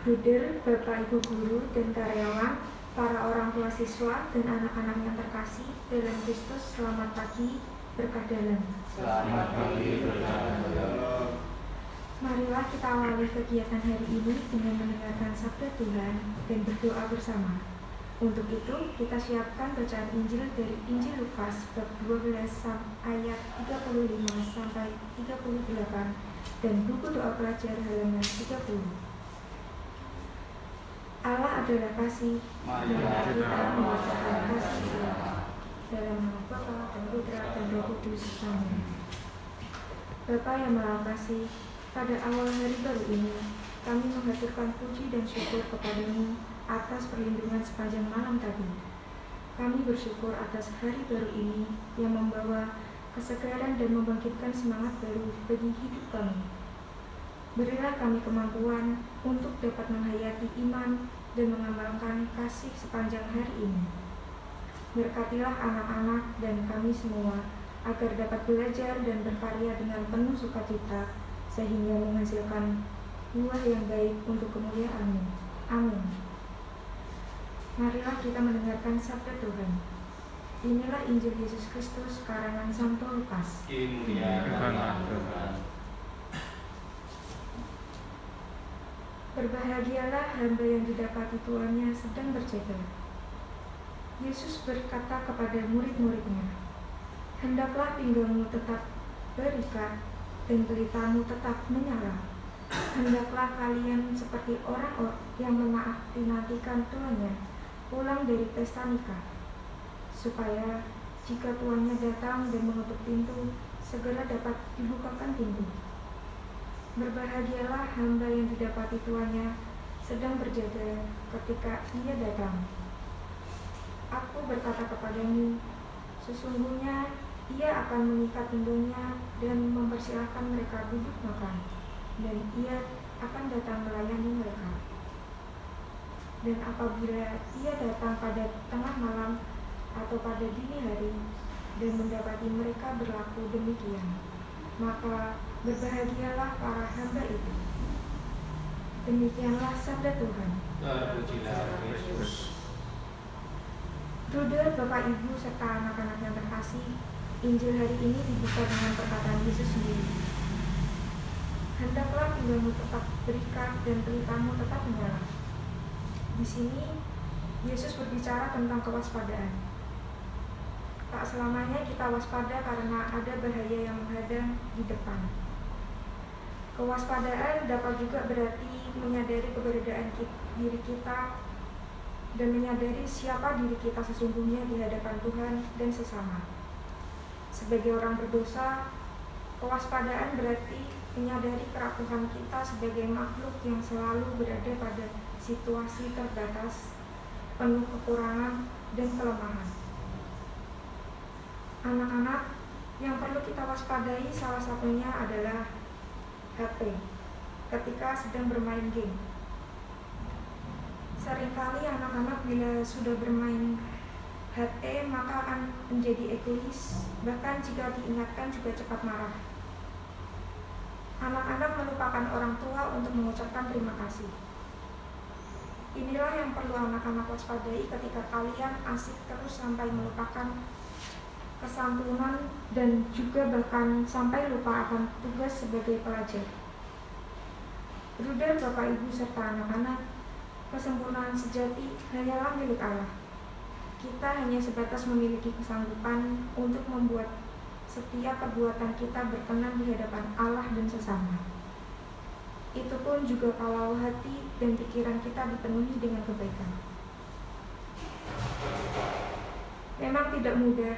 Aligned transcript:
Bruder, 0.00 0.64
Bapak 0.64 1.04
Ibu 1.04 1.20
Guru, 1.28 1.60
dan 1.76 1.92
karyawan, 1.92 2.56
para 2.96 3.20
orang 3.20 3.52
tua 3.52 3.68
siswa, 3.68 4.32
dan 4.32 4.48
anak-anak 4.48 4.96
yang 5.04 5.12
terkasih 5.12 5.68
dalam 5.92 6.16
Kristus, 6.24 6.72
selamat 6.72 7.12
pagi, 7.12 7.60
berkah 8.00 8.24
dalam. 8.24 8.64
Selamat 8.96 9.52
pagi, 9.52 10.00
berkah 10.00 10.64
dalam. 10.72 11.36
Marilah 12.24 12.64
kita 12.72 12.88
awali 12.88 13.28
kegiatan 13.28 13.80
hari 13.84 14.06
ini 14.08 14.40
dengan 14.48 14.74
mendengarkan 14.80 15.36
sabda 15.36 15.68
Tuhan 15.76 16.14
dan 16.48 16.58
berdoa 16.64 17.04
bersama. 17.12 17.60
Untuk 18.24 18.48
itu, 18.48 18.76
kita 18.96 19.20
siapkan 19.20 19.76
bacaan 19.76 20.08
Injil 20.16 20.48
dari 20.56 20.80
Injil 20.88 21.28
Lukas 21.28 21.68
bab 21.76 21.88
12 22.08 22.40
ayat 23.04 23.40
35 23.68 24.48
sampai 24.48 24.96
38 25.20 26.64
dan 26.64 26.74
buku 26.88 27.06
doa 27.12 27.36
pelajar 27.36 27.76
halaman 27.84 28.24
30. 28.24 29.09
Adalah 31.60 31.92
kasih. 31.92 32.40
Marilah 32.64 33.20
kita 33.28 33.60
kasih 34.48 34.96
dalam 35.92 36.16
nama 36.24 36.40
Bapa 36.48 36.88
dan 36.88 37.04
Putra 37.12 37.52
dan 37.52 37.68
Roh 37.76 37.84
Kudus. 37.84 38.40
Amin. 38.48 38.80
Bapa 40.24 40.52
yang 40.56 40.72
Maha 40.80 41.04
Kasih, 41.04 41.44
pada 41.92 42.16
awal 42.32 42.48
hari 42.48 42.80
baru 42.80 43.04
ini, 43.12 43.36
kami 43.84 44.08
menghaturkan 44.08 44.72
puji 44.80 45.12
dan 45.12 45.20
syukur 45.28 45.60
kepadamu 45.68 46.40
atas 46.64 47.12
perlindungan 47.12 47.60
sepanjang 47.60 48.08
malam 48.08 48.40
tadi. 48.40 48.64
Kami 49.60 49.84
bersyukur 49.84 50.32
atas 50.32 50.72
hari 50.80 51.04
baru 51.12 51.28
ini 51.36 51.68
yang 52.00 52.16
membawa 52.16 52.72
kesegaran 53.12 53.76
dan 53.76 53.92
membangkitkan 53.92 54.48
semangat 54.56 54.96
baru 55.04 55.28
bagi 55.44 55.76
hidup 55.76 56.04
kami. 56.08 56.40
Berilah 57.52 58.00
kami 58.00 58.24
kemampuan 58.24 59.04
untuk 59.28 59.60
dapat 59.60 59.92
menghayati 59.92 60.48
iman 60.64 61.10
dan 61.38 61.46
mengamalkan 61.54 62.26
kasih 62.34 62.74
sepanjang 62.74 63.22
hari 63.30 63.54
ini. 63.62 63.84
Berkatilah 64.90 65.54
anak-anak 65.54 66.34
dan 66.42 66.66
kami 66.66 66.90
semua 66.90 67.46
agar 67.86 68.10
dapat 68.18 68.40
belajar 68.44 68.98
dan 69.06 69.22
berkarya 69.22 69.72
dengan 69.78 70.02
penuh 70.10 70.34
sukacita 70.34 71.14
sehingga 71.48 71.94
menghasilkan 71.96 72.82
buah 73.30 73.62
yang 73.62 73.86
baik 73.86 74.18
untuk 74.26 74.50
kemuliaan-Mu. 74.50 75.22
Amin. 75.70 76.02
Marilah 77.78 78.18
kita 78.18 78.42
mendengarkan 78.42 78.98
sabda 78.98 79.38
Tuhan. 79.38 79.70
Inilah 80.60 81.08
Injil 81.08 81.32
Yesus 81.40 81.72
Kristus 81.72 82.26
karangan 82.28 82.68
Santo 82.68 83.06
Lukas. 83.08 83.64
Tuhan. 85.08 85.52
Berbahagialah 89.40 90.36
hamba 90.36 90.60
yang 90.68 90.84
didapati 90.84 91.40
tuannya 91.48 91.88
sedang 91.96 92.36
berjaga. 92.36 92.76
Yesus 94.20 94.68
berkata 94.68 95.24
kepada 95.24 95.64
murid-muridnya, 95.64 96.44
Hendaklah 97.40 97.96
pinggangmu 97.96 98.52
tetap 98.52 98.84
berikat 99.40 99.96
dan 100.44 100.60
pelitamu 100.68 101.24
tetap 101.24 101.56
menyala. 101.72 102.20
Hendaklah 102.68 103.56
kalian 103.56 104.12
seperti 104.12 104.60
orang 104.68 105.16
yang 105.40 105.56
menantikan 105.56 106.84
tuannya 106.92 107.32
pulang 107.88 108.28
dari 108.28 108.44
pesta 108.52 108.92
nikah, 108.92 109.24
supaya 110.12 110.84
jika 111.24 111.48
tuannya 111.56 111.96
datang 111.96 112.52
dan 112.52 112.60
mengetuk 112.68 113.00
pintu, 113.08 113.56
segera 113.80 114.20
dapat 114.20 114.60
dibukakan 114.76 115.32
pintu. 115.32 115.64
Berbahagialah 117.00 117.96
hamba 117.96 118.28
yang 118.28 118.52
didapati 118.52 119.00
tuannya 119.08 119.56
sedang 120.04 120.36
berjaga 120.36 121.00
ketika 121.32 121.80
ia 121.96 122.12
datang. 122.20 122.60
Aku 124.12 124.44
berkata 124.44 124.84
kepadamu, 124.84 125.56
sesungguhnya 126.20 127.08
ia 127.56 127.70
akan 127.72 128.04
mengikat 128.04 128.52
pinggangnya 128.52 129.16
dan 129.40 129.72
mempersilahkan 129.72 130.44
mereka 130.52 130.92
duduk 130.92 131.16
makan, 131.24 131.64
dan 132.20 132.36
ia 132.60 132.76
akan 133.24 133.44
datang 133.48 133.80
melayani 133.88 134.30
mereka. 134.36 134.70
Dan 136.44 136.56
apabila 136.60 137.40
ia 137.64 137.72
datang 137.80 138.20
pada 138.20 138.44
tengah 138.68 138.94
malam 139.00 139.40
atau 139.96 140.20
pada 140.20 140.44
dini 140.44 140.84
hari 140.84 141.16
dan 141.80 141.92
mendapati 141.96 142.44
mereka 142.44 142.92
berlaku 143.00 143.48
demikian, 143.56 144.20
maka 144.76 145.40
berbahagialah 145.60 146.56
para 146.56 146.84
hamba 146.88 147.22
itu. 147.28 147.52
Demikianlah 149.04 149.76
sabda 149.76 150.16
Tuhan. 150.16 150.50
Bruder, 154.30 154.66
Bapak 154.78 155.02
Ibu, 155.10 155.30
serta 155.36 155.66
anak-anak 155.82 156.18
yang 156.22 156.32
terkasih, 156.32 156.86
Injil 157.44 157.76
hari 157.76 157.96
ini 157.98 158.20
dibuka 158.24 158.62
dengan 158.64 158.92
perkataan 158.94 159.44
Yesus 159.44 159.68
sendiri. 159.74 160.06
Hendaklah 161.80 162.36
pinggangmu 162.38 162.70
tetap 162.76 163.04
berikat 163.26 163.70
dan 163.84 163.98
pelitamu 164.04 164.56
tetap 164.56 164.80
menyala. 164.86 165.24
Di 166.40 166.46
sini, 166.46 166.84
Yesus 167.68 168.00
berbicara 168.00 168.56
tentang 168.56 168.80
kewaspadaan. 168.80 169.52
Tak 171.10 171.26
selamanya 171.26 171.82
kita 171.82 172.06
waspada 172.14 172.62
karena 172.62 173.00
ada 173.10 173.32
bahaya 173.42 173.78
yang 173.82 173.96
menghadang 173.98 174.54
di 174.78 174.86
depan. 174.86 175.49
Kewaspadaan 176.80 177.68
dapat 177.68 177.92
juga 178.00 178.24
berarti 178.24 178.72
menyadari 178.96 179.52
keberadaan 179.52 180.16
diri 180.56 180.80
kita 180.80 181.36
dan 182.40 182.48
menyadari 182.56 183.04
siapa 183.04 183.60
diri 183.60 183.76
kita 183.84 184.00
sesungguhnya 184.00 184.64
di 184.64 184.80
hadapan 184.80 185.20
Tuhan 185.20 185.60
dan 185.76 185.90
sesama. 185.92 186.40
Sebagai 187.52 188.00
orang 188.00 188.16
berdosa, 188.16 188.88
kewaspadaan 189.60 190.40
berarti 190.40 190.88
menyadari 191.20 191.68
kerapuhan 191.68 192.32
kita 192.32 192.58
sebagai 192.64 193.12
makhluk 193.12 193.60
yang 193.60 193.84
selalu 193.84 194.40
berada 194.40 194.72
pada 194.80 195.06
situasi 195.36 196.16
terbatas, 196.16 196.96
penuh 197.60 197.84
kekurangan 197.84 198.72
dan 198.96 199.08
kelemahan. 199.20 199.68
Anak-anak 201.84 202.42
yang 203.04 203.20
perlu 203.20 203.44
kita 203.44 203.68
waspadai 203.68 204.32
salah 204.32 204.64
satunya 204.64 205.12
adalah 205.12 205.79
HP 206.60 206.92
ketika 207.72 208.12
sedang 208.12 208.52
bermain 208.52 208.92
game. 208.92 209.16
Seringkali 211.16 211.88
anak-anak 211.88 212.44
bila 212.44 212.84
sudah 212.84 213.16
bermain 213.16 213.80
HP 214.52 215.08
maka 215.08 215.46
akan 215.46 215.60
menjadi 215.88 216.36
egois, 216.36 217.08
bahkan 217.24 217.64
jika 217.64 217.96
diingatkan 217.96 218.52
juga 218.52 218.76
cepat 218.76 219.00
marah. 219.08 219.34
Anak-anak 221.20 221.70
melupakan 221.80 222.24
orang 222.28 222.54
tua 222.60 222.82
untuk 222.92 223.12
mengucapkan 223.16 223.72
terima 223.72 223.96
kasih. 224.04 224.28
Inilah 225.96 226.32
yang 226.36 226.52
perlu 226.52 226.76
anak-anak 226.76 227.24
waspadai 227.24 227.88
ketika 227.88 228.20
kalian 228.28 228.74
asik 228.84 229.16
terus 229.28 229.64
sampai 229.64 229.88
melupakan 229.88 230.48
kesantunan 231.60 232.48
dan 232.72 233.04
juga 233.12 233.44
bahkan 233.52 234.00
sampai 234.08 234.48
lupa 234.48 234.88
akan 234.88 235.12
tugas 235.20 235.52
sebagai 235.52 236.00
pelajar. 236.00 236.44
Bruder, 238.20 238.52
Bapak 238.56 238.84
Ibu 238.96 239.08
serta 239.12 239.56
anak-anak, 239.56 240.00
kesempurnaan 240.72 241.36
sejati 241.36 241.96
hanyalah 242.12 242.56
milik 242.56 242.80
Allah. 242.80 243.08
Kita 244.00 244.28
hanya 244.44 244.56
sebatas 244.56 245.04
memiliki 245.08 245.52
kesanggupan 245.56 246.48
untuk 246.56 246.84
membuat 246.88 247.28
setiap 247.84 248.40
perbuatan 248.40 248.96
kita 248.96 249.20
berkenan 249.28 249.76
di 249.76 249.92
hadapan 249.92 250.24
Allah 250.40 250.64
dan 250.72 250.88
sesama. 250.88 251.36
Itu 252.72 252.96
pun 253.02 253.26
juga 253.26 253.52
kalau 253.60 253.98
hati 253.98 254.46
dan 254.62 254.78
pikiran 254.78 255.18
kita 255.20 255.42
dipenuhi 255.52 255.98
dengan 256.00 256.22
kebaikan. 256.24 256.70
Memang 260.00 260.32
tidak 260.32 260.54
mudah 260.56 260.96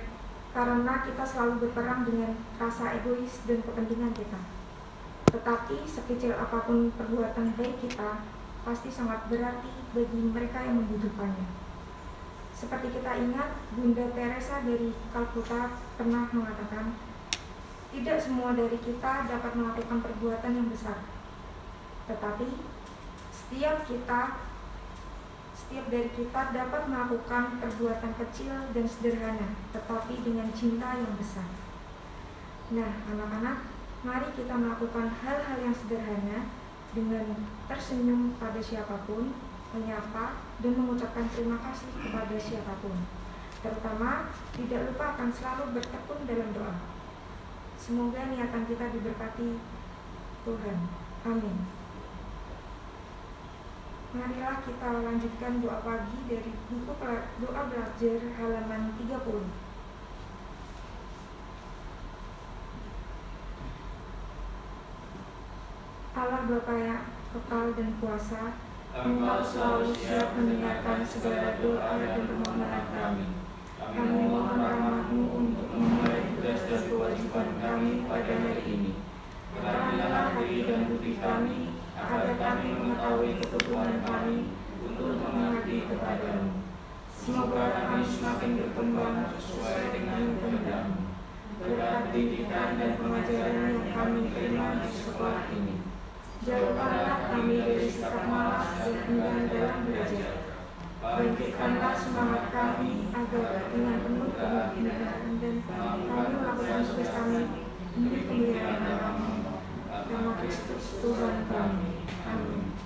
karena 0.53 0.95
kita 1.01 1.25
selalu 1.25 1.65
berperang 1.65 2.05
dengan 2.05 2.37
rasa 2.61 2.93
egois 3.01 3.41
dan 3.49 3.65
kepentingan 3.65 4.13
kita. 4.13 4.41
Tetapi 5.33 5.89
sekecil 5.89 6.37
apa 6.37 6.69
pun 6.69 6.93
perbuatan 6.93 7.57
baik 7.57 7.81
kita, 7.81 8.21
pasti 8.63 8.93
sangat 8.93 9.33
berarti 9.33 9.73
bagi 9.97 10.21
mereka 10.29 10.61
yang 10.61 10.85
membutuhkannya. 10.85 11.49
Seperti 12.53 12.95
kita 13.01 13.17
ingat, 13.17 13.59
Bunda 13.75 14.07
Teresa 14.13 14.61
dari 14.63 14.93
Kalkuta 15.11 15.73
pernah 15.97 16.29
mengatakan, 16.31 16.95
tidak 17.91 18.19
semua 18.21 18.53
dari 18.53 18.77
kita 18.77 19.27
dapat 19.27 19.53
melakukan 19.57 19.99
perbuatan 20.05 20.53
yang 20.53 20.69
besar. 20.69 21.01
Tetapi, 22.07 22.49
setiap 23.33 23.89
kita 23.89 24.52
setiap 25.63 25.87
dari 25.89 26.11
kita 26.11 26.51
dapat 26.51 26.91
melakukan 26.91 27.63
perbuatan 27.63 28.13
kecil 28.19 28.53
dan 28.75 28.87
sederhana, 28.91 29.55
tetapi 29.71 30.27
dengan 30.27 30.51
cinta 30.51 30.99
yang 30.99 31.15
besar. 31.15 31.47
Nah, 32.75 32.91
anak-anak, 33.07 33.71
mari 34.03 34.29
kita 34.35 34.55
melakukan 34.59 35.07
hal-hal 35.23 35.59
yang 35.63 35.77
sederhana, 35.77 36.51
dengan 36.93 37.25
tersenyum 37.73 38.37
pada 38.37 38.61
siapa 38.61 39.01
pun, 39.09 39.33
menyapa, 39.73 40.45
dan 40.61 40.73
mengucapkan 40.77 41.25
terima 41.33 41.57
kasih 41.65 41.89
kepada 41.97 42.37
siapa 42.37 42.77
pun. 42.85 42.97
Terutama, 43.65 44.29
tidak 44.53 44.93
lupa 44.93 45.17
akan 45.17 45.29
selalu 45.33 45.65
bertekun 45.81 46.21
dalam 46.29 46.53
doa. 46.53 46.77
Semoga 47.81 48.29
niatan 48.29 48.69
kita 48.69 48.93
diberkati 48.93 49.57
Tuhan. 50.45 50.79
Amin. 51.25 51.82
Marilah 54.13 54.61
kita 54.61 54.89
lanjutkan 54.93 55.65
doa 55.65 55.81
pagi 55.81 56.21
dari 56.29 56.53
buku 56.69 56.93
doa 57.41 57.61
belajar 57.65 58.19
halaman 58.37 58.93
30. 59.01 59.09
Allah 66.13 66.45
Bapa 66.45 66.75
yang 66.77 67.09
kekal 67.33 67.73
dan 67.73 67.91
kuasa, 68.05 68.61
Engkau 68.93 69.41
selalu 69.41 69.97
siap 69.97 70.37
mendengarkan 70.37 71.01
segala 71.09 71.57
doa 71.57 71.97
dan 71.97 72.29
permohonan 72.29 72.85
kami. 72.93 73.27
Kami 73.81 74.29
mohon 74.29 74.61
rahmatmu 74.61 75.23
untuk 75.41 75.73
memulai 75.73 76.29
tugas 76.37 76.69
dan 76.69 76.85
kewajiban 76.85 77.49
kami 77.65 78.05
pada 78.05 78.35
hari 78.45 78.61
ini. 78.69 78.93
Teranglah 79.57 80.37
hati 80.37 80.69
dan 80.69 80.93
budi 80.93 81.17
kami, 81.17 81.72
agar 82.09 82.35
kami 82.35 82.69
mengetahui 82.75 83.31
kebutuhan 83.39 84.03
kami 84.03 84.37
untuk 84.83 85.15
mengabdi 85.23 85.77
kepadamu. 85.87 86.63
Semoga 87.15 87.65
kami 87.71 88.03
semakin 88.03 88.51
berkembang 88.59 89.31
sesuai 89.39 89.95
dengan 89.95 90.23
kehendakmu. 90.43 90.99
Berkat 91.63 92.11
didikan 92.11 92.75
dan 92.75 92.99
pengajaran 92.99 93.55
yang 93.71 93.87
kami 93.95 94.21
terima 94.35 94.83
di 94.83 94.91
sekolah 94.91 95.47
ini. 95.55 95.77
Jauhkanlah 96.43 97.31
kami 97.31 97.55
dari 97.63 97.87
sikap 97.87 98.27
malas 98.27 98.83
dan 98.83 99.07
enggan 99.07 99.47
dalam 99.47 99.87
belajar. 99.87 100.35
Bangkitkanlah 100.99 101.95
semangat 101.95 102.45
kami 102.51 103.07
agar 103.15 103.71
dengan 103.71 103.97
penuh 104.03 104.31
kebenaran 104.35 105.23
dan 105.39 105.57
kami 105.63 106.01
melakukan 106.11 106.83
tugas 106.83 107.11
kami 107.15 107.43
demi 107.95 108.19
kemuliaan 108.27 108.79
namamu. 108.83 109.22
Nama 110.13 110.37
Kristus 110.37 111.01
Tuhan 111.01 111.49
kami. 111.49 112.05
Amin. 112.29 112.77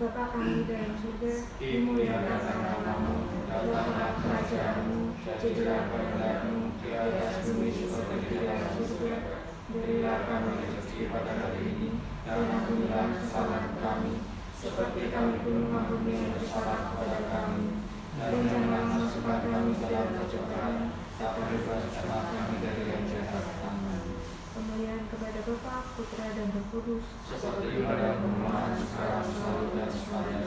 Bapa 0.00 0.32
kami 0.32 0.64
dalam 0.64 0.96
surga, 0.96 1.52
dimuliakan 1.60 2.40
namamu, 2.64 3.28
datanglah 3.44 4.16
kerajaanmu, 4.24 5.20
jadilah 5.20 5.92
kehendakmu 5.92 6.72
di 6.80 6.88
atas 6.96 7.44
bumi 7.52 7.68
seperti 7.76 8.16
di 8.24 8.36
dalam 8.40 8.72
surga. 8.72 9.14
Berilah 9.68 10.18
kami 10.24 10.52
rezeki 10.64 11.12
pada 11.12 11.32
hari 11.44 11.60
ini, 11.76 11.88
dan 12.24 12.48
ampunilah 12.48 13.20
kesalahan 13.20 13.76
kami, 13.76 14.24
seperti 14.56 15.12
kami 15.12 15.36
pun 15.44 15.60
mengampuni 15.60 16.12
yang 16.16 16.40
bersalah 16.40 16.96
kepada 16.96 17.20
kami. 17.36 17.84
Dan 18.16 18.32
janganlah 18.48 18.96
masukkan 18.96 19.44
kami 19.44 19.76
dalam 19.76 20.08
pencobaan, 20.08 20.76
tapi 21.20 21.40
bebaskanlah 21.52 22.24
kami 22.32 22.54
dari 22.64 22.84
yang 22.88 23.04
jahat. 23.04 23.44
Amin. 23.60 23.85
Kemuliaan 24.76 25.08
kepada 25.08 25.40
Bapa, 25.40 25.88
Putra, 25.96 26.36
dan 26.36 26.52
Roh 26.52 26.66
Kudus, 26.68 27.08
seperti 27.24 27.80
pada 27.80 28.20
permulaan 28.20 28.76
sekarang 28.76 29.24
selalu 29.24 29.72
dan 29.72 29.88
sepanjang 29.88 30.44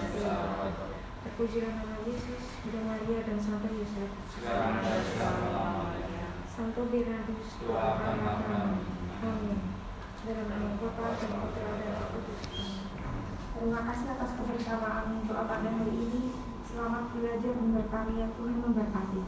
Terpujilah 1.26 1.74
nama 1.74 1.98
Yesus, 2.06 2.44
Bunda 2.62 2.81
Maria, 2.94 3.26
dan 3.26 3.38
Santo 3.42 3.74
Yosef. 3.74 4.12
sekarang 4.30 4.86
dan 4.86 5.02
selama-lamanya. 5.02 6.30
Santo 6.46 6.81
Bernardus, 6.94 7.58
Doakanlah 7.58 8.38
kami. 8.46 8.81
Amin. 9.26 9.60
Dalam 10.22 10.46
nama 10.46 10.68
Bapa 10.78 11.06
dan 11.10 11.31
Putra 11.34 11.70
dan 11.81 11.90
Roh 11.90 12.10
Kudus. 12.14 12.42
Amin. 12.54 12.86
Terima 13.58 13.81
kasih 13.81 14.08
atas 14.14 14.31
kebersamaan 14.38 15.26
doa 15.26 15.44
pada 15.50 15.70
hari 15.74 15.94
ini. 16.06 16.38
Selamat 16.70 17.18
belajar 17.18 17.54
memberkati 17.58 18.14
ya 18.14 18.30
Tuhan 18.38 18.62
memberkati. 18.62 19.22